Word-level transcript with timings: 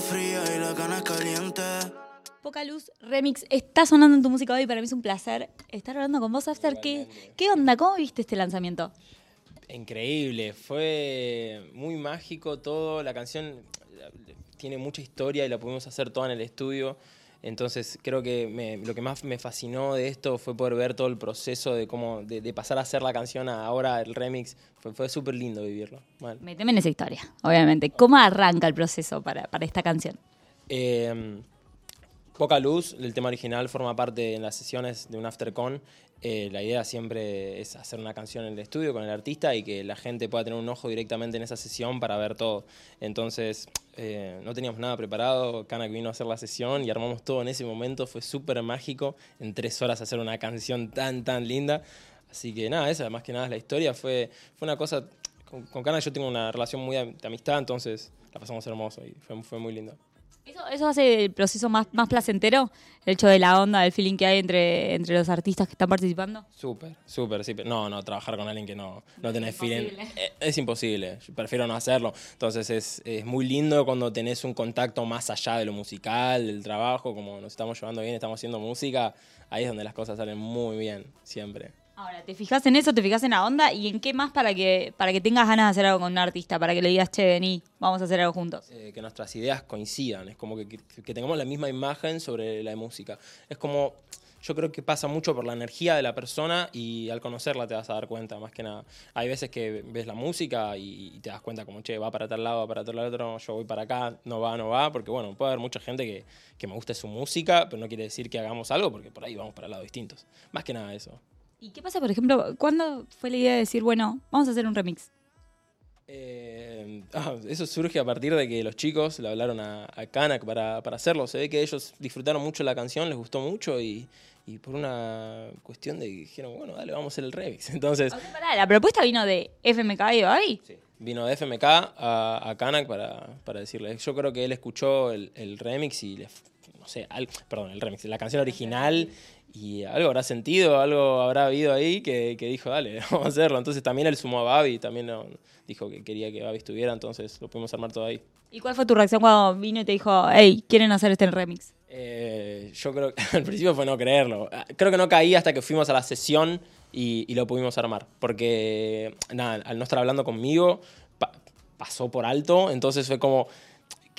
tan 0.00 0.08
fría 0.08 0.42
y 0.56 0.58
la 0.58 0.74
cana 0.74 0.98
es 0.98 1.02
caliente. 1.02 1.62
Poca 2.42 2.64
Luz 2.64 2.90
Remix 3.00 3.44
está 3.50 3.84
sonando 3.86 4.16
en 4.16 4.22
tu 4.22 4.30
música 4.30 4.54
hoy. 4.54 4.66
Para 4.66 4.80
mí 4.80 4.86
es 4.86 4.92
un 4.92 5.02
placer 5.02 5.50
estar 5.68 5.96
hablando 5.96 6.20
con 6.20 6.32
vos, 6.32 6.48
After. 6.48 6.80
¿Qué, 6.80 7.06
¿Qué 7.36 7.50
onda? 7.50 7.76
¿Cómo 7.76 7.96
viste 7.96 8.22
este 8.22 8.36
lanzamiento? 8.36 8.92
Increíble, 9.68 10.52
fue 10.52 11.70
muy 11.74 11.96
mágico 11.96 12.58
todo. 12.58 13.02
La 13.02 13.12
canción 13.14 13.62
tiene 14.56 14.78
mucha 14.78 15.02
historia 15.02 15.44
y 15.44 15.48
la 15.48 15.58
pudimos 15.58 15.86
hacer 15.86 16.10
toda 16.10 16.26
en 16.26 16.32
el 16.32 16.40
estudio. 16.40 16.96
Entonces 17.42 17.98
creo 18.02 18.22
que 18.22 18.46
me- 18.48 18.76
lo 18.76 18.94
que 18.94 19.00
más 19.00 19.24
me 19.24 19.38
fascinó 19.38 19.94
de 19.94 20.08
esto 20.08 20.36
fue 20.38 20.54
poder 20.56 20.74
ver 20.74 20.94
todo 20.94 21.06
el 21.06 21.16
proceso 21.16 21.74
de 21.74 21.86
cómo 21.86 22.22
de, 22.22 22.40
de 22.40 22.52
pasar 22.52 22.76
a 22.78 22.82
hacer 22.82 23.02
la 23.02 23.12
canción 23.12 23.48
a 23.48 23.64
ahora 23.64 24.00
el 24.02 24.14
remix. 24.14 24.56
Fue, 24.78 24.92
fue 24.92 25.08
súper 25.08 25.34
lindo 25.34 25.62
vivirlo. 25.62 26.00
Mal. 26.20 26.38
Meteme 26.40 26.72
en 26.72 26.78
esa 26.78 26.88
historia, 26.90 27.20
obviamente. 27.42 27.90
¿Cómo 27.90 28.16
arranca 28.16 28.66
el 28.66 28.74
proceso 28.74 29.22
para, 29.22 29.44
para 29.44 29.64
esta 29.64 29.82
canción? 29.82 30.18
Eh, 30.68 31.40
Poca 32.36 32.58
Luz, 32.58 32.96
el 32.98 33.12
tema 33.12 33.28
original, 33.28 33.68
forma 33.68 33.94
parte 33.94 34.34
en 34.34 34.42
las 34.42 34.56
sesiones 34.56 35.08
de 35.10 35.18
un 35.18 35.26
Aftercon. 35.26 35.82
Eh, 36.22 36.50
la 36.52 36.62
idea 36.62 36.84
siempre 36.84 37.60
es 37.62 37.76
hacer 37.76 37.98
una 37.98 38.12
canción 38.12 38.44
en 38.44 38.52
el 38.52 38.58
estudio 38.58 38.92
con 38.92 39.02
el 39.02 39.08
artista 39.08 39.54
y 39.54 39.62
que 39.62 39.82
la 39.84 39.96
gente 39.96 40.28
pueda 40.28 40.44
tener 40.44 40.58
un 40.58 40.68
ojo 40.68 40.88
directamente 40.88 41.38
en 41.38 41.42
esa 41.42 41.56
sesión 41.56 41.98
para 41.98 42.18
ver 42.18 42.34
todo. 42.34 42.64
Entonces, 43.00 43.68
eh, 43.96 44.38
no 44.44 44.52
teníamos 44.52 44.78
nada 44.78 44.96
preparado. 44.96 45.66
Kanak 45.66 45.90
vino 45.90 46.08
a 46.08 46.12
hacer 46.12 46.26
la 46.26 46.36
sesión 46.36 46.84
y 46.84 46.90
armamos 46.90 47.22
todo 47.22 47.40
en 47.40 47.48
ese 47.48 47.64
momento. 47.64 48.06
Fue 48.06 48.20
súper 48.20 48.62
mágico 48.62 49.16
en 49.38 49.54
tres 49.54 49.80
horas 49.80 50.00
hacer 50.02 50.18
una 50.18 50.36
canción 50.38 50.90
tan, 50.90 51.24
tan 51.24 51.48
linda. 51.48 51.82
Así 52.30 52.54
que 52.54 52.68
nada, 52.68 52.90
esa 52.90 53.08
más 53.08 53.22
que 53.22 53.32
nada 53.32 53.46
es 53.46 53.50
la 53.50 53.56
historia. 53.56 53.94
Fue, 53.94 54.30
fue 54.56 54.66
una 54.66 54.76
cosa. 54.76 55.08
Con, 55.46 55.62
con 55.64 55.82
Kanak 55.82 56.02
yo 56.02 56.12
tengo 56.12 56.28
una 56.28 56.52
relación 56.52 56.82
muy 56.82 56.96
de 56.96 57.26
amistad, 57.26 57.58
entonces 57.58 58.12
la 58.32 58.38
pasamos 58.38 58.64
hermoso 58.66 59.04
y 59.04 59.12
fue, 59.20 59.42
fue 59.42 59.58
muy 59.58 59.72
lindo. 59.72 59.96
¿Eso, 60.44 60.66
eso 60.68 60.88
hace 60.88 61.24
el 61.24 61.32
proceso 61.32 61.68
más, 61.68 61.86
más 61.92 62.08
placentero? 62.08 62.70
El 63.06 63.14
hecho 63.14 63.28
de 63.28 63.38
la 63.38 63.60
onda, 63.62 63.80
del 63.80 63.92
feeling 63.92 64.16
que 64.16 64.26
hay 64.26 64.38
entre, 64.40 64.94
entre 64.94 65.14
los 65.16 65.28
artistas 65.28 65.66
que 65.66 65.72
están 65.72 65.88
participando. 65.88 66.44
Súper, 66.54 66.96
súper, 67.06 67.44
sí. 67.44 67.54
No, 67.64 67.88
no, 67.88 68.02
trabajar 68.02 68.36
con 68.36 68.46
alguien 68.48 68.66
que 68.66 68.74
no, 68.74 69.02
no 69.22 69.32
tenés 69.32 69.56
feeling. 69.56 69.88
imposible. 69.88 70.08
eh, 70.16 70.32
Es 70.40 70.58
imposible, 70.58 71.18
yo 71.26 71.34
prefiero 71.34 71.66
no 71.66 71.74
hacerlo. 71.74 72.12
Entonces 72.32 72.68
es, 72.70 73.00
es 73.04 73.24
muy 73.24 73.46
lindo 73.46 73.84
cuando 73.84 74.12
tenés 74.12 74.44
un 74.44 74.52
contacto 74.52 75.04
más 75.06 75.30
allá 75.30 75.56
de 75.56 75.64
lo 75.64 75.72
musical, 75.72 76.46
del 76.46 76.62
trabajo, 76.62 77.14
como 77.14 77.40
nos 77.40 77.52
estamos 77.52 77.80
llevando 77.80 78.02
bien, 78.02 78.14
estamos 78.14 78.38
haciendo 78.38 78.58
música, 78.58 79.14
ahí 79.50 79.62
es 79.64 79.68
donde 79.68 79.84
las 79.84 79.94
cosas 79.94 80.18
salen 80.18 80.36
muy 80.38 80.76
bien, 80.76 81.06
siempre. 81.22 81.72
Ahora, 82.00 82.22
¿te 82.24 82.34
fijas 82.34 82.64
en 82.64 82.76
eso? 82.76 82.94
¿Te 82.94 83.02
fijas 83.02 83.22
en 83.24 83.32
la 83.32 83.44
onda? 83.44 83.74
¿Y 83.74 83.86
en 83.86 84.00
qué 84.00 84.14
más 84.14 84.32
para 84.32 84.54
que, 84.54 84.94
para 84.96 85.12
que 85.12 85.20
tengas 85.20 85.46
ganas 85.46 85.66
de 85.66 85.70
hacer 85.72 85.84
algo 85.84 86.00
con 86.00 86.12
un 86.12 86.16
artista? 86.16 86.58
Para 86.58 86.72
que 86.72 86.80
le 86.80 86.88
digas, 86.88 87.10
che, 87.10 87.26
vení, 87.26 87.62
vamos 87.78 88.00
a 88.00 88.04
hacer 88.06 88.18
algo 88.20 88.32
juntos. 88.32 88.70
eh, 88.70 88.92
que 88.94 89.02
nuestras 89.02 89.36
ideas 89.36 89.62
coincidan, 89.64 90.30
es 90.30 90.36
como 90.36 90.56
que, 90.56 90.66
que- 90.66 90.78
que 91.04 91.12
tengamos 91.12 91.36
la 91.36 91.44
misma 91.44 91.68
imagen 91.68 92.18
sobre 92.18 92.62
la 92.62 92.74
música. 92.74 93.18
Es 93.50 93.58
como, 93.58 93.92
yo 94.42 94.54
creo 94.54 94.72
que 94.72 94.82
pasa 94.82 95.08
mucho 95.08 95.34
por 95.34 95.44
la 95.44 95.52
energía 95.52 95.94
de 95.94 96.00
la 96.00 96.14
persona 96.14 96.70
y 96.72 97.10
al 97.10 97.20
conocerla 97.20 97.66
te 97.66 97.74
vas 97.74 97.90
a 97.90 97.92
dar 97.92 98.08
cuenta, 98.08 98.38
más 98.38 98.52
que 98.52 98.62
nada. 98.62 98.86
Hay 99.12 99.28
veces 99.28 99.50
que 99.50 99.84
ves 99.86 100.06
la 100.06 100.14
música 100.14 100.78
y, 100.78 101.18
te 101.20 101.28
das 101.28 101.42
cuenta 101.42 101.66
como, 101.66 101.82
che, 101.82 101.98
va 101.98 102.10
para 102.10 102.26
tal 102.26 102.42
lado, 102.42 102.60
va 102.60 102.66
para 102.66 102.82
tal 102.82 102.98
otro, 102.98 103.36
yo 103.36 103.54
voy 103.56 103.64
para 103.64 103.82
acá, 103.82 104.16
no 104.24 104.40
va, 104.40 104.56
no 104.56 104.70
va, 104.70 104.90
porque 104.90 105.10
bueno, 105.10 105.34
puede 105.34 105.50
haber 105.50 105.60
mucha 105.60 105.80
gente 105.80 106.06
que, 106.06 106.24
que 106.56 106.66
me 106.66 106.72
guste 106.72 106.94
su 106.94 107.08
música, 107.08 107.68
pero 107.68 107.78
no 107.78 107.88
quiere 107.88 108.04
decir 108.04 108.30
que 108.30 108.38
hagamos 108.38 108.70
algo, 108.70 108.90
porque 108.90 109.10
por 109.10 109.22
ahí 109.22 109.34
vamos 109.34 109.52
para 109.52 109.68
lados 109.68 109.82
distintos. 109.82 110.24
Más 110.52 110.64
que 110.64 110.72
nada 110.72 110.94
eso. 110.94 111.20
¿Y 111.60 111.70
qué 111.70 111.82
pasa, 111.82 112.00
por 112.00 112.10
ejemplo, 112.10 112.54
cuándo 112.58 113.06
fue 113.18 113.30
la 113.30 113.36
idea 113.36 113.52
de 113.52 113.58
decir, 113.60 113.82
bueno, 113.82 114.18
vamos 114.30 114.48
a 114.48 114.52
hacer 114.52 114.66
un 114.66 114.74
remix? 114.74 115.10
Eh, 116.08 117.02
ah, 117.14 117.36
eso 117.48 117.66
surge 117.66 117.98
a 117.98 118.04
partir 118.04 118.34
de 118.34 118.48
que 118.48 118.62
los 118.64 118.76
chicos 118.76 119.18
le 119.18 119.28
hablaron 119.28 119.60
a, 119.60 119.84
a 119.94 120.06
Kanak 120.06 120.44
para, 120.44 120.82
para 120.82 120.96
hacerlo. 120.96 121.26
Se 121.26 121.38
ve 121.38 121.48
que 121.50 121.62
ellos 121.62 121.94
disfrutaron 121.98 122.42
mucho 122.42 122.64
la 122.64 122.74
canción, 122.74 123.08
les 123.08 123.16
gustó 123.16 123.40
mucho 123.40 123.80
y, 123.80 124.08
y 124.46 124.58
por 124.58 124.74
una 124.74 125.48
cuestión 125.62 125.98
de 126.00 126.06
que 126.06 126.12
dijeron, 126.12 126.56
bueno, 126.56 126.74
dale, 126.74 126.92
vamos 126.92 127.06
a 127.06 127.14
hacer 127.14 127.24
el 127.24 127.32
remix. 127.32 127.70
Entonces, 127.74 128.12
pará, 128.32 128.56
la 128.56 128.66
propuesta 128.66 129.02
vino 129.02 129.24
de 129.24 129.50
FMK 129.62 130.00
y 130.14 130.22
Babi. 130.22 130.60
sí, 130.66 130.76
vino 130.98 131.26
de 131.26 131.36
FMK 131.36 131.62
a, 131.64 132.40
a 132.50 132.56
Kanak 132.56 132.86
para, 132.88 133.26
para 133.44 133.60
decirle. 133.60 133.96
Yo 133.96 134.14
creo 134.14 134.32
que 134.32 134.44
él 134.44 134.52
escuchó 134.52 135.12
el, 135.12 135.30
el 135.34 135.58
remix 135.58 136.02
y 136.02 136.16
le, 136.16 136.28
no 136.78 136.88
sé, 136.88 137.06
al- 137.10 137.28
perdón, 137.48 137.70
el 137.70 137.80
remix, 137.80 138.04
la 138.06 138.18
canción 138.18 138.40
original 138.40 139.08
y 139.52 139.84
algo 139.84 140.08
habrá 140.08 140.22
sentido, 140.22 140.80
algo 140.80 141.20
habrá 141.20 141.46
habido 141.46 141.72
ahí 141.72 142.00
que, 142.02 142.36
que 142.38 142.46
dijo, 142.46 142.70
dale, 142.70 143.00
vamos 143.10 143.26
a 143.26 143.28
hacerlo. 143.28 143.58
Entonces 143.58 143.82
también 143.82 144.06
él 144.08 144.16
sumó 144.16 144.40
a 144.40 144.42
Babi, 144.44 144.78
también 144.78 145.06
no, 145.06 145.26
dijo 145.66 145.88
que 145.90 146.02
quería 146.04 146.30
que 146.32 146.42
Babi 146.42 146.58
estuviera, 146.58 146.92
entonces 146.92 147.40
lo 147.40 147.48
pudimos 147.48 147.72
armar 147.74 147.92
todo 147.92 148.04
ahí. 148.04 148.20
¿Y 148.52 148.58
cuál 148.60 148.74
fue 148.74 148.84
tu 148.84 148.94
reacción 148.94 149.20
cuando 149.20 149.54
vino 149.60 149.80
y 149.80 149.84
te 149.84 149.92
dijo, 149.92 150.26
hey, 150.32 150.64
quieren 150.68 150.90
hacer 150.92 151.12
este 151.12 151.30
remix? 151.30 151.72
Eh, 151.88 152.70
yo 152.74 152.92
creo 152.92 153.14
que 153.14 153.22
al 153.36 153.42
principio 153.44 153.74
fue 153.74 153.86
no 153.86 153.96
creerlo. 153.96 154.48
Creo 154.76 154.90
que 154.90 154.96
no 154.96 155.08
caí 155.08 155.34
hasta 155.34 155.52
que 155.52 155.62
fuimos 155.62 155.88
a 155.88 155.92
la 155.92 156.02
sesión 156.02 156.60
y, 156.92 157.24
y 157.28 157.34
lo 157.34 157.46
pudimos 157.46 157.78
armar. 157.78 158.06
Porque, 158.18 159.14
nada, 159.32 159.62
al 159.64 159.78
no 159.78 159.84
estar 159.84 159.98
hablando 160.00 160.24
conmigo, 160.24 160.80
pa- 161.18 161.30
pasó 161.76 162.10
por 162.10 162.26
alto. 162.26 162.70
Entonces 162.72 163.06
fue 163.06 163.18
como 163.20 163.46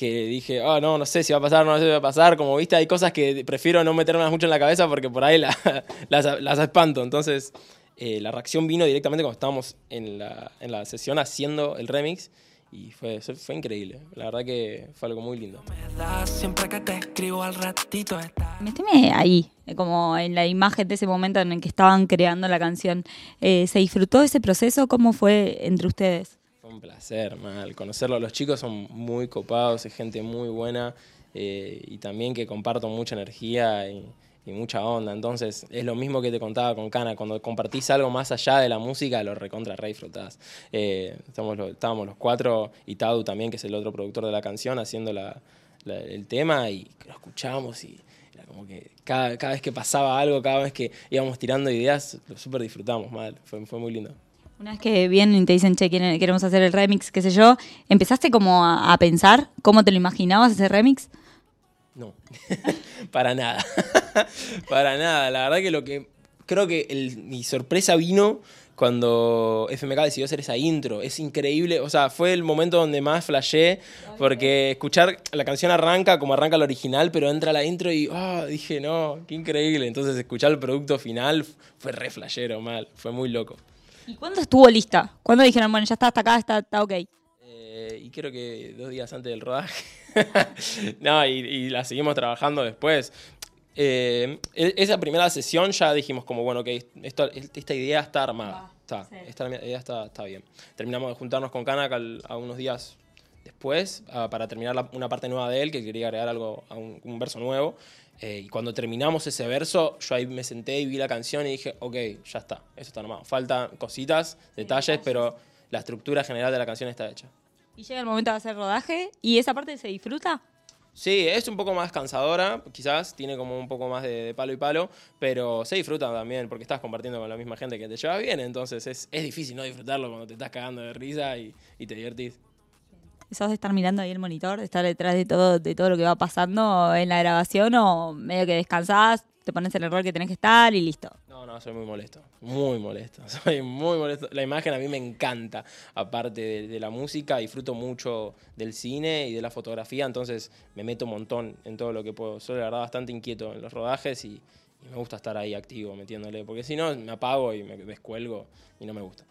que 0.10 0.26
dije, 0.26 0.62
ah, 0.64 0.80
no, 0.82 0.98
no 0.98 1.06
sé 1.06 1.24
si 1.24 1.32
va 1.32 1.38
a 1.38 1.42
pasar, 1.42 1.64
no 1.64 1.78
sé 1.78 1.84
si 1.84 1.90
va 1.90 1.98
a 1.98 2.02
pasar. 2.02 2.36
Como 2.36 2.56
viste, 2.58 2.76
hay 2.76 2.88
cosas 2.88 3.12
que 3.12 3.44
prefiero 3.46 3.84
no 3.84 3.94
meterme 3.94 4.28
mucho 4.32 4.48
en 4.48 4.50
la 4.50 4.58
cabeza 4.58 4.88
porque 4.88 5.10
por 5.12 5.24
ahí 5.24 5.38
la- 5.38 5.56
las, 6.10 6.42
las 6.42 6.58
espanto. 6.58 7.04
Entonces, 7.04 7.54
eh, 7.98 8.20
la 8.20 8.32
reacción 8.32 8.66
vino 8.66 8.84
directamente 8.86 9.22
cuando 9.24 9.34
estábamos 9.34 9.76
en 9.92 10.18
la, 10.18 10.52
en 10.60 10.72
la 10.72 10.86
sesión 10.86 11.20
haciendo 11.20 11.78
el 11.78 11.88
remix. 11.88 12.32
Y 12.74 12.90
fue, 12.92 13.20
fue 13.22 13.54
increíble. 13.56 14.00
La 14.16 14.26
verdad 14.26 14.44
que 14.46 14.88
fue 14.96 15.10
algo 15.10 15.22
muy 15.22 15.38
lindo. 15.38 15.62
Me 15.70 15.96
das 15.98 16.30
siempre 16.30 16.68
que 16.68 16.80
te 16.80 16.98
escribo 16.98 17.44
al 17.44 17.54
ratito 17.54 18.18
está. 18.20 18.58
Meteme 18.62 19.12
ahí, 19.14 19.52
eh, 19.68 19.76
como 19.76 20.18
en 20.18 20.34
la 20.36 20.48
imagen 20.48 20.88
de 20.88 20.96
ese 20.96 21.06
momento 21.06 21.40
en 21.42 21.52
el 21.52 21.62
que 21.62 21.68
estaban 21.68 22.08
creando 22.08 22.48
la 22.48 22.58
canción. 22.60 23.04
Eh, 23.42 23.68
¿Se 23.68 23.78
disfrutó 23.80 24.24
ese 24.24 24.40
proceso? 24.42 24.88
¿Cómo 24.88 25.14
fue 25.14 25.60
entre 25.68 25.86
ustedes? 25.88 26.40
Un 26.72 26.80
placer, 26.80 27.36
mal. 27.36 27.76
Conocerlo. 27.76 28.20
Los 28.20 28.32
chicos 28.34 28.60
son 28.60 28.88
muy 28.90 29.28
copados, 29.28 29.86
es 29.86 29.94
gente 29.94 30.22
muy 30.22 30.50
buena 30.50 30.94
eh, 31.34 31.82
y 31.86 31.98
también 31.98 32.34
que 32.34 32.46
comparto 32.48 32.88
mucha 32.88 33.16
energía 33.16 33.90
y, 33.90 34.06
y 34.46 34.52
mucha 34.52 34.84
onda. 34.86 35.12
Entonces, 35.12 35.66
es 35.70 35.84
lo 35.84 35.96
mismo 35.96 36.22
que 36.22 36.32
te 36.32 36.40
contaba 36.40 36.74
con 36.76 36.90
Cana. 36.90 37.16
Cuando 37.16 37.42
compartís 37.42 37.90
algo 37.90 38.10
más 38.10 38.32
allá 38.32 38.60
de 38.60 38.70
la 38.70 38.80
música, 38.80 39.22
lo 39.24 39.36
recontra 39.36 39.76
re 39.76 39.90
disfrutás. 39.90 40.40
Eh, 40.72 41.18
estamos 41.28 41.60
estábamos 41.60 42.06
los 42.08 42.16
cuatro 42.16 42.72
y 42.86 42.96
Tadu 42.96 43.24
también, 43.24 43.50
que 43.52 43.58
es 43.58 43.64
el 43.66 43.76
otro 43.76 43.92
productor 43.92 44.26
de 44.26 44.32
la 44.32 44.42
canción, 44.42 44.80
haciendo 44.80 45.12
la- 45.14 45.42
la- 45.84 45.98
el 46.00 46.26
tema 46.28 46.70
y 46.70 46.88
lo 47.08 47.14
escuchamos 47.14 47.84
y 47.84 48.00
era 48.34 48.44
como 48.46 48.66
que 48.68 48.92
cada, 49.04 49.38
cada 49.38 49.54
vez 49.54 49.62
que 49.62 49.72
pasaba 49.72 50.20
algo, 50.20 50.42
cada 50.42 50.60
vez 50.64 50.72
que 50.74 50.92
íbamos 51.10 51.38
tirando 51.40 51.70
ideas, 51.70 52.18
lo 52.28 52.38
súper 52.38 52.62
disfrutamos, 52.62 53.12
mal. 53.12 53.36
Fue, 53.44 53.66
fue 53.66 53.80
muy 53.80 53.92
lindo. 53.92 54.14
Una 54.62 54.74
vez 54.74 54.80
que 54.80 55.08
vienen 55.08 55.42
y 55.42 55.46
te 55.48 55.54
dicen, 55.54 55.76
che, 55.76 55.90
queremos 55.90 56.44
hacer 56.44 56.62
el 56.62 56.72
remix, 56.72 57.12
qué 57.12 57.24
sé 57.24 57.32
yo, 57.32 57.58
¿empezaste 57.90 58.30
como 58.30 58.64
a, 58.64 58.96
pensar 59.00 59.50
cómo 59.64 59.84
te 59.84 59.90
lo 59.90 59.98
imaginabas 59.98 60.52
ese 60.52 60.70
remix? 60.70 61.10
No, 61.96 62.14
para 63.12 63.34
nada. 63.34 63.66
para 64.70 65.00
nada. 65.00 65.32
La 65.32 65.50
verdad 65.50 65.64
que 65.64 65.72
lo 65.72 65.84
que. 65.84 66.10
Creo 66.46 66.68
que 66.68 66.86
mi 67.24 67.44
sorpresa 67.44 67.96
vino 67.96 68.42
cuando 68.76 69.68
FMK 69.72 70.02
decidió 70.02 70.26
hacer 70.26 70.42
esa 70.42 70.56
intro. 70.58 71.02
Es 71.02 71.20
increíble. 71.20 71.80
O 71.80 71.90
sea, 71.90 72.12
fue 72.12 72.32
el 72.32 72.44
momento 72.44 72.78
donde 72.78 73.02
más 73.02 73.26
flashé. 73.26 73.80
Porque 74.20 74.72
escuchar 74.72 75.18
la 75.32 75.44
canción 75.44 75.72
arranca 75.72 76.20
como 76.20 76.36
arranca 76.36 76.60
la 76.60 76.66
original, 76.66 77.10
pero 77.10 77.32
entra 77.32 77.52
la 77.52 77.64
intro 77.64 77.92
y 77.92 78.10
ah, 78.12 78.46
dije, 78.48 78.80
no, 78.80 79.22
qué 79.28 79.34
increíble. 79.34 79.88
Entonces, 79.88 80.16
escuchar 80.16 80.52
el 80.52 80.60
producto 80.60 81.00
final 81.00 81.48
fue 81.80 81.94
re 81.94 82.12
flashero, 82.12 82.62
mal. 82.62 82.90
Fue 82.94 83.12
muy 83.12 83.30
loco. 83.30 83.56
¿Y 84.12 84.16
cuándo 84.16 84.42
estuvo 84.42 84.68
lista? 84.70 85.14
¿Cuándo 85.24 85.44
dijeron, 85.44 85.72
bueno, 85.72 85.86
ya 85.88 85.94
está 85.94 86.08
hasta 86.08 86.20
acá, 86.22 86.38
está, 86.38 86.58
está 86.60 86.84
ok? 86.84 86.92
Eh, 87.42 88.00
y 88.04 88.10
creo 88.10 88.32
que 88.32 88.76
dos 88.78 88.90
días 88.90 89.12
antes 89.14 89.30
del 89.30 89.40
rodaje. 89.42 89.84
no, 91.00 91.26
y, 91.26 91.32
y 91.32 91.70
la 91.70 91.84
seguimos 91.86 92.14
trabajando 92.16 92.64
después. 92.64 93.14
Eh, 93.76 94.38
e- 94.54 94.74
esa 94.78 95.00
primera 95.00 95.30
sesión 95.30 95.72
ya 95.72 95.94
dijimos 95.94 96.26
como, 96.26 96.44
bueno, 96.44 96.64
que 96.64 96.90
esto, 97.04 97.32
esta 97.32 97.74
idea 97.74 98.02
está 98.02 98.24
armada. 98.24 98.52
Va, 98.52 98.72
Está, 98.82 99.06
sí. 99.06 99.16
esta 99.26 99.48
idea 99.48 99.78
está, 99.80 100.06
está 100.08 100.24
bien. 100.26 100.44
Terminamos 100.76 101.10
de 101.10 101.16
juntarnos 101.16 101.50
con 101.52 101.64
Kanak 101.64 101.94
a 102.28 102.36
unos 102.36 102.58
días 102.58 102.98
después 103.66 104.04
ah, 104.10 104.28
para 104.30 104.48
terminar 104.48 104.74
la- 104.76 104.90
una 104.94 105.08
parte 105.08 105.30
nueva 105.30 105.48
de 105.50 105.62
él, 105.62 105.72
que 105.72 105.84
quería 105.84 106.08
agregar 106.08 106.28
algo 106.28 106.64
a 106.70 106.76
un, 106.76 107.00
un 107.04 107.20
verso 107.20 107.40
nuevo. 107.40 107.76
Eh, 108.20 108.42
y 108.46 108.50
cuando 108.50 108.74
terminamos 108.74 109.26
ese 109.28 109.48
verso, 109.48 109.98
yo 110.00 110.16
ahí 110.16 110.26
me 110.26 110.44
senté 110.44 110.80
y 110.80 110.86
vi 110.88 110.98
la 110.98 111.08
canción 111.08 111.46
y 111.46 111.52
dije, 111.52 111.76
ok, 111.80 111.96
ya 112.26 112.40
está, 112.40 112.64
eso 112.76 112.88
está 112.90 113.00
armado. 113.02 113.24
Faltan 113.24 113.76
cositas, 113.78 114.38
detalles, 114.56 115.00
pero 115.04 115.36
la 115.70 115.80
estructura 115.80 116.24
general 116.24 116.52
de 116.52 116.58
la 116.60 116.66
canción 116.66 116.90
está 116.90 117.08
hecha. 117.10 117.28
Y 117.76 117.84
llega 117.84 118.00
el 118.00 118.06
momento 118.06 118.32
de 118.32 118.38
hacer 118.38 118.56
rodaje 118.56 119.12
y 119.22 119.38
esa 119.38 119.54
parte 119.54 119.78
se 119.78 119.88
disfruta. 119.88 120.42
Sí, 120.94 121.26
es 121.28 121.48
un 121.48 121.56
poco 121.56 121.74
más 121.74 121.92
cansadora, 121.92 122.62
quizás, 122.74 123.16
tiene 123.16 123.38
como 123.38 123.58
un 123.58 123.68
poco 123.70 123.88
más 123.88 124.04
de, 124.04 124.10
de 124.10 124.34
palo 124.34 124.52
y 124.52 124.58
palo, 124.58 124.90
pero 125.20 125.64
se 125.64 125.78
disfruta 125.78 126.12
también 126.12 126.50
porque 126.50 126.64
estás 126.64 126.82
compartiendo 126.82 127.18
con 127.20 127.30
la 127.30 127.38
misma 127.38 127.56
gente 127.56 127.80
que 127.80 127.88
te 127.88 127.96
llevas 127.96 128.20
bien, 128.22 128.42
entonces 128.42 128.86
es, 128.88 129.08
es 129.10 129.24
difícil 129.24 129.56
no 129.56 129.64
disfrutarlo 129.64 130.10
cuando 130.10 130.28
te 130.28 130.34
estás 130.34 130.50
cagando 130.50 130.82
de 130.82 130.92
risa 130.94 131.38
y, 131.38 131.54
y 131.80 131.88
te 131.88 131.96
divertís. 131.96 132.38
¿Sos 133.32 133.48
de 133.48 133.54
estar 133.54 133.72
mirando 133.72 134.02
ahí 134.02 134.12
el 134.12 134.20
monitor, 134.20 134.60
de 134.60 134.66
estar 134.66 134.84
detrás 134.84 135.16
de 135.16 135.26
todo, 135.26 135.58
de 135.58 135.74
todo 135.74 135.90
lo 135.90 135.96
que 135.96 136.04
va 136.04 136.16
pasando 136.16 136.94
en 136.94 137.08
la 137.08 137.20
grabación 137.20 137.74
o 137.76 138.12
medio 138.14 138.46
que 138.46 138.56
descansás, 138.56 139.24
te 139.46 139.54
pones 139.54 139.74
en 139.74 139.84
el 139.84 139.92
rol 139.92 140.04
que 140.04 140.12
tenés 140.12 140.28
que 140.28 140.34
estar 140.34 140.74
y 140.74 140.82
listo? 140.82 141.10
No, 141.30 141.46
no, 141.46 141.60
soy 141.62 141.72
muy 141.72 141.86
molesto, 141.86 142.22
muy 142.42 142.78
molesto, 142.78 143.24
soy 143.28 143.62
muy 143.62 143.98
molesto. 143.98 144.28
La 144.32 144.44
imagen 144.44 144.74
a 144.74 144.78
mí 144.78 144.88
me 144.90 144.98
encanta, 144.98 145.64
aparte 145.96 146.42
de, 146.42 146.68
de, 146.68 146.80
la 146.80 146.90
música, 146.90 147.38
disfruto 147.38 147.74
mucho 147.74 148.36
del 148.58 148.74
cine 148.74 149.30
y 149.30 149.34
de 149.34 149.42
la 149.42 149.50
fotografía, 149.50 150.06
entonces 150.06 150.52
me 150.76 150.84
meto 150.84 151.06
un 151.06 151.12
montón 151.12 151.56
en 151.64 151.78
todo 151.78 151.94
lo 151.94 152.04
que 152.04 152.12
puedo. 152.12 152.40
Soy 152.42 152.58
la 152.58 152.66
verdad 152.66 152.80
bastante 152.80 153.14
inquieto 153.14 153.54
en 153.54 153.62
los 153.62 153.72
rodajes 153.72 154.26
y, 154.26 154.42
y 154.84 154.90
me 154.90 154.98
gusta 154.98 155.16
estar 155.16 155.38
ahí 155.38 155.54
activo 155.54 155.96
metiéndole, 155.96 156.44
porque 156.44 156.64
si 156.64 156.76
no 156.76 156.94
me 156.96 157.12
apago 157.14 157.54
y 157.54 157.64
me 157.64 157.78
descuelgo 157.78 158.46
y 158.80 158.86
no 158.86 158.94
me 158.94 159.02
gusta. 159.02 159.24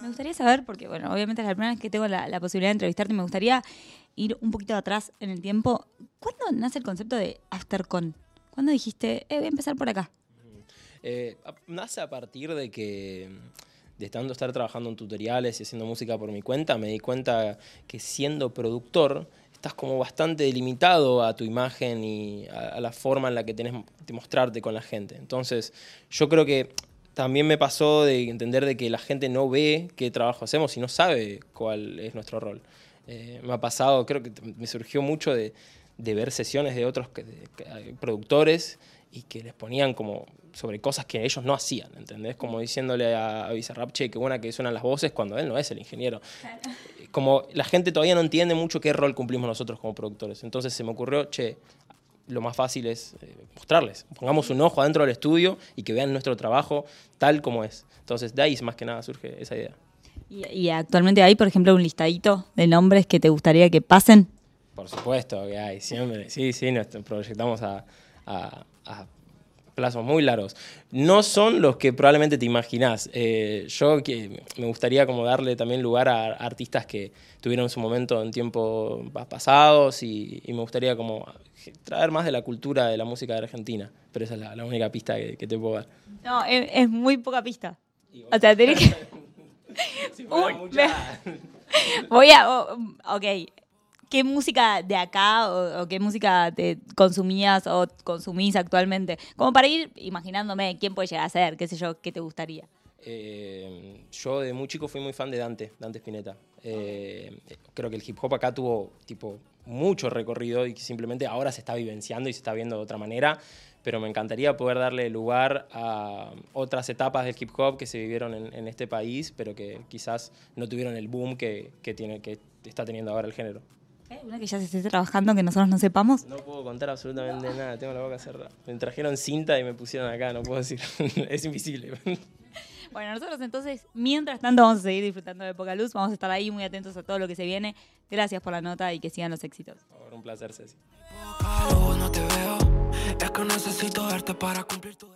Me 0.00 0.08
gustaría 0.08 0.34
saber, 0.34 0.64
porque 0.64 0.88
bueno, 0.88 1.12
obviamente 1.12 1.42
es 1.42 1.48
la 1.48 1.54
primera 1.54 1.72
vez 1.72 1.80
que 1.80 1.90
tengo 1.90 2.08
la, 2.08 2.28
la, 2.28 2.40
posibilidad 2.40 2.70
de 2.70 2.72
entrevistarte, 2.72 3.14
me 3.14 3.22
gustaría 3.22 3.62
ir 4.16 4.36
un 4.40 4.50
poquito 4.50 4.74
atrás 4.74 5.12
en 5.20 5.30
el 5.30 5.40
tiempo. 5.40 5.86
¿Cuándo 6.18 6.44
nace 6.52 6.78
el 6.78 6.84
concepto 6.84 7.16
de 7.16 7.40
AfterCon? 7.50 8.14
¿Cuándo 8.50 8.72
dijiste, 8.72 9.26
eh, 9.28 9.36
voy 9.36 9.46
a 9.46 9.48
empezar 9.48 9.76
por 9.76 9.88
acá? 9.88 10.10
Eh, 11.02 11.36
nace 11.66 12.00
a 12.00 12.10
partir 12.10 12.54
de 12.54 12.70
que, 12.70 13.30
de 13.98 14.10
tanto 14.10 14.32
estar 14.32 14.52
trabajando 14.52 14.90
en 14.90 14.96
tutoriales 14.96 15.58
y 15.58 15.62
haciendo 15.62 15.86
música 15.86 16.18
por 16.18 16.30
mi 16.30 16.42
cuenta, 16.42 16.78
me 16.78 16.88
di 16.88 16.98
cuenta 16.98 17.58
que 17.86 17.98
siendo 17.98 18.52
productor 18.52 19.28
estás 19.52 19.74
como 19.74 19.98
bastante 19.98 20.44
delimitado 20.44 21.22
a 21.22 21.34
tu 21.34 21.44
imagen 21.44 22.04
y 22.04 22.46
a, 22.48 22.68
a 22.68 22.80
la 22.80 22.92
forma 22.92 23.28
en 23.28 23.34
la 23.34 23.44
que 23.44 23.54
tenés 23.54 23.72
de 24.06 24.12
mostrarte 24.12 24.60
con 24.60 24.74
la 24.74 24.82
gente. 24.82 25.16
Entonces, 25.16 25.72
yo 26.10 26.28
creo 26.28 26.44
que 26.44 26.74
también 27.14 27.46
me 27.46 27.58
pasó 27.58 28.04
de 28.04 28.28
entender 28.28 28.64
de 28.64 28.76
que 28.76 28.88
la 28.90 28.98
gente 28.98 29.28
no 29.28 29.48
ve 29.48 29.90
qué 29.96 30.10
trabajo 30.10 30.44
hacemos 30.44 30.76
y 30.76 30.80
no 30.80 30.88
sabe 30.88 31.40
cuál 31.52 31.98
es 31.98 32.14
nuestro 32.14 32.40
rol. 32.40 32.62
Eh, 33.06 33.40
me 33.42 33.52
ha 33.52 33.60
pasado, 33.60 34.06
creo 34.06 34.22
que 34.22 34.32
me 34.56 34.66
surgió 34.66 35.02
mucho 35.02 35.34
de, 35.34 35.52
de 35.98 36.14
ver 36.14 36.30
sesiones 36.30 36.74
de 36.74 36.86
otros 36.86 37.08
que, 37.08 37.24
de, 37.24 37.48
que, 37.56 37.94
productores 38.00 38.78
y 39.10 39.22
que 39.22 39.42
les 39.42 39.52
ponían 39.52 39.92
como 39.92 40.26
sobre 40.52 40.80
cosas 40.80 41.06
que 41.06 41.24
ellos 41.24 41.44
no 41.44 41.54
hacían, 41.54 41.90
¿entendés? 41.96 42.36
Como 42.36 42.60
diciéndole 42.60 43.14
a, 43.14 43.46
a 43.46 43.52
Bizarrap, 43.52 43.92
che, 43.92 44.10
qué 44.10 44.18
buena 44.18 44.40
que 44.40 44.52
suenan 44.52 44.74
las 44.74 44.82
voces 44.82 45.12
cuando 45.12 45.38
él 45.38 45.48
no 45.48 45.58
es 45.58 45.70
el 45.70 45.78
ingeniero. 45.78 46.20
Claro. 46.40 46.60
Como 47.10 47.46
la 47.52 47.64
gente 47.64 47.92
todavía 47.92 48.14
no 48.14 48.22
entiende 48.22 48.54
mucho 48.54 48.80
qué 48.80 48.92
rol 48.92 49.14
cumplimos 49.14 49.46
nosotros 49.46 49.78
como 49.80 49.94
productores. 49.94 50.44
Entonces 50.44 50.72
se 50.72 50.82
me 50.84 50.90
ocurrió, 50.90 51.24
che, 51.24 51.58
lo 52.28 52.40
más 52.40 52.56
fácil 52.56 52.86
es 52.86 53.14
eh, 53.22 53.34
mostrarles. 53.54 54.06
Pongamos 54.18 54.50
un 54.50 54.60
ojo 54.60 54.80
adentro 54.80 55.02
del 55.04 55.12
estudio 55.12 55.58
y 55.76 55.82
que 55.82 55.92
vean 55.92 56.12
nuestro 56.12 56.36
trabajo 56.36 56.84
tal 57.18 57.42
como 57.42 57.64
es. 57.64 57.86
Entonces, 58.00 58.34
de 58.34 58.42
ahí 58.42 58.56
más 58.62 58.76
que 58.76 58.84
nada 58.84 59.02
surge 59.02 59.40
esa 59.40 59.56
idea. 59.56 59.74
¿Y, 60.28 60.46
y 60.48 60.70
actualmente 60.70 61.22
hay, 61.22 61.34
por 61.34 61.46
ejemplo, 61.46 61.74
un 61.74 61.82
listadito 61.82 62.46
de 62.54 62.66
nombres 62.66 63.06
que 63.06 63.20
te 63.20 63.28
gustaría 63.28 63.68
que 63.70 63.82
pasen? 63.82 64.28
Por 64.74 64.88
supuesto 64.88 65.46
que 65.46 65.58
hay, 65.58 65.80
siempre. 65.80 66.30
Sí, 66.30 66.52
sí, 66.52 66.72
nos 66.72 66.86
proyectamos 66.86 67.62
a, 67.62 67.84
a, 68.26 68.64
a 68.86 69.06
plazos 69.74 70.04
muy 70.04 70.22
largos. 70.22 70.56
No 70.90 71.22
son 71.22 71.60
los 71.60 71.76
que 71.76 71.92
probablemente 71.92 72.38
te 72.38 72.46
imaginás. 72.46 73.10
Eh, 73.12 73.66
yo 73.68 74.02
que 74.02 74.42
me 74.56 74.66
gustaría 74.66 75.06
como 75.06 75.24
darle 75.24 75.56
también 75.56 75.82
lugar 75.82 76.08
a 76.08 76.32
artistas 76.34 76.86
que 76.86 77.12
tuvieron 77.40 77.68
su 77.70 77.80
momento 77.80 78.22
en 78.22 78.30
tiempos 78.30 79.02
pasados 79.28 80.02
y, 80.02 80.42
y, 80.44 80.52
me 80.52 80.60
gustaría 80.60 80.96
como 80.96 81.26
traer 81.84 82.10
más 82.10 82.24
de 82.24 82.32
la 82.32 82.42
cultura 82.42 82.88
de 82.88 82.96
la 82.96 83.04
música 83.04 83.32
de 83.34 83.40
Argentina. 83.40 83.90
Pero 84.12 84.24
esa 84.24 84.34
es 84.34 84.40
la, 84.40 84.54
la 84.54 84.64
única 84.64 84.90
pista 84.90 85.16
que, 85.16 85.36
que, 85.36 85.46
te 85.46 85.58
puedo 85.58 85.74
dar. 85.74 85.88
No, 86.22 86.44
es, 86.44 86.70
es 86.72 86.88
muy 86.88 87.16
poca 87.16 87.42
pista. 87.42 87.78
O 88.30 88.38
sea, 88.38 88.54
tenés 88.54 88.78
que... 88.78 88.94
si 90.12 90.26
Uy, 90.26 90.54
mucha... 90.54 91.20
Voy 92.10 92.30
a... 92.30 92.50
Oh, 92.50 92.76
ok, 93.06 93.24
¿qué 94.12 94.24
música 94.24 94.82
de 94.82 94.94
acá 94.94 95.50
o, 95.50 95.82
o, 95.82 95.88
qué 95.88 95.98
música 95.98 96.52
te 96.54 96.76
consumías 96.94 97.66
o 97.66 97.86
consumís 98.04 98.56
actualmente? 98.56 99.18
Como 99.36 99.54
para 99.54 99.66
ir 99.66 99.90
imaginándome 99.96 100.76
quién 100.78 100.94
puede 100.94 101.08
llegar 101.08 101.24
a 101.24 101.30
ser, 101.30 101.56
qué 101.56 101.66
sé 101.66 101.76
yo, 101.76 101.98
qué 101.98 102.12
te 102.12 102.20
gustaría. 102.20 102.68
Eh, 103.04 104.04
yo 104.12 104.40
de 104.40 104.52
muy 104.52 104.68
chico 104.68 104.86
fui 104.86 105.00
muy 105.00 105.14
fan 105.14 105.30
de 105.30 105.38
Dante, 105.38 105.72
Dante 105.78 105.98
Spinetta. 105.98 106.36
Eh, 106.62 107.38
creo 107.72 107.88
que 107.88 107.96
el 107.96 108.02
hip 108.06 108.18
hop 108.20 108.34
acá 108.34 108.52
tuvo 108.52 108.92
tipo 109.06 109.38
mucho 109.64 110.10
recorrido 110.10 110.66
y 110.66 110.74
que 110.74 110.82
simplemente 110.82 111.26
ahora 111.26 111.50
se 111.50 111.62
está 111.62 111.74
vivenciando 111.74 112.28
y 112.28 112.34
se 112.34 112.40
está 112.40 112.52
viendo 112.52 112.76
de 112.76 112.82
otra 112.82 112.98
manera, 112.98 113.38
pero 113.82 113.98
me 113.98 114.10
encantaría 114.10 114.58
poder 114.58 114.76
darle 114.76 115.08
lugar 115.08 115.68
a 115.72 116.32
otras 116.52 116.90
etapas 116.90 117.24
del 117.24 117.34
hip 117.40 117.50
hop 117.56 117.78
que 117.78 117.86
se 117.86 117.96
vivieron 117.96 118.34
en, 118.34 118.52
en 118.52 118.68
este 118.68 118.86
país, 118.86 119.32
pero 119.34 119.54
que 119.54 119.80
quizás 119.88 120.32
no 120.54 120.68
tuvieron 120.68 120.98
el 120.98 121.08
boom 121.08 121.38
que, 121.38 121.70
que, 121.80 121.94
tiene, 121.94 122.20
que 122.20 122.38
está 122.66 122.84
teniendo 122.84 123.12
ahora 123.12 123.26
el 123.26 123.32
género. 123.32 123.62
¿Una 124.24 124.38
que 124.38 124.46
ya 124.46 124.58
se 124.58 124.64
esté 124.64 124.88
trabajando 124.88 125.34
que 125.34 125.42
nosotros 125.42 125.68
no 125.68 125.78
sepamos? 125.78 126.26
No 126.26 126.36
puedo 126.36 126.64
contar 126.64 126.90
absolutamente 126.90 127.48
nada, 127.50 127.78
tengo 127.78 127.92
la 127.92 128.02
boca 128.02 128.18
cerrada. 128.18 128.50
Me 128.66 128.74
trajeron 128.74 129.16
cinta 129.16 129.58
y 129.58 129.64
me 129.64 129.74
pusieron 129.74 130.12
acá, 130.12 130.32
no 130.32 130.42
puedo 130.42 130.58
decir, 130.58 130.80
es 131.28 131.44
invisible. 131.44 131.98
Bueno, 132.92 133.14
nosotros 133.14 133.40
entonces, 133.40 133.86
mientras 133.94 134.40
tanto, 134.40 134.62
vamos 134.62 134.80
a 134.80 134.82
seguir 134.82 135.02
disfrutando 135.02 135.44
de 135.44 135.54
Poca 135.54 135.74
Luz, 135.74 135.94
vamos 135.94 136.10
a 136.10 136.14
estar 136.14 136.30
ahí 136.30 136.50
muy 136.50 136.62
atentos 136.62 136.96
a 136.96 137.02
todo 137.02 137.18
lo 137.18 137.26
que 137.26 137.34
se 137.34 137.44
viene. 137.44 137.74
Gracias 138.10 138.42
por 138.42 138.52
la 138.52 138.60
nota 138.60 138.92
y 138.92 139.00
que 139.00 139.08
sigan 139.08 139.30
los 139.30 139.42
éxitos. 139.44 139.78
Por 139.88 139.98
favor, 139.98 140.14
un 140.14 140.22
placer, 140.22 140.52
Ceci. 140.52 140.76
No 141.98 142.10
te 142.10 142.20
veo, 142.20 142.58
es 143.18 143.30
que 143.30 143.44
necesito 143.44 144.06
verte 144.06 144.34
para 144.34 144.62
cumplir 144.64 144.96
tu 144.96 145.08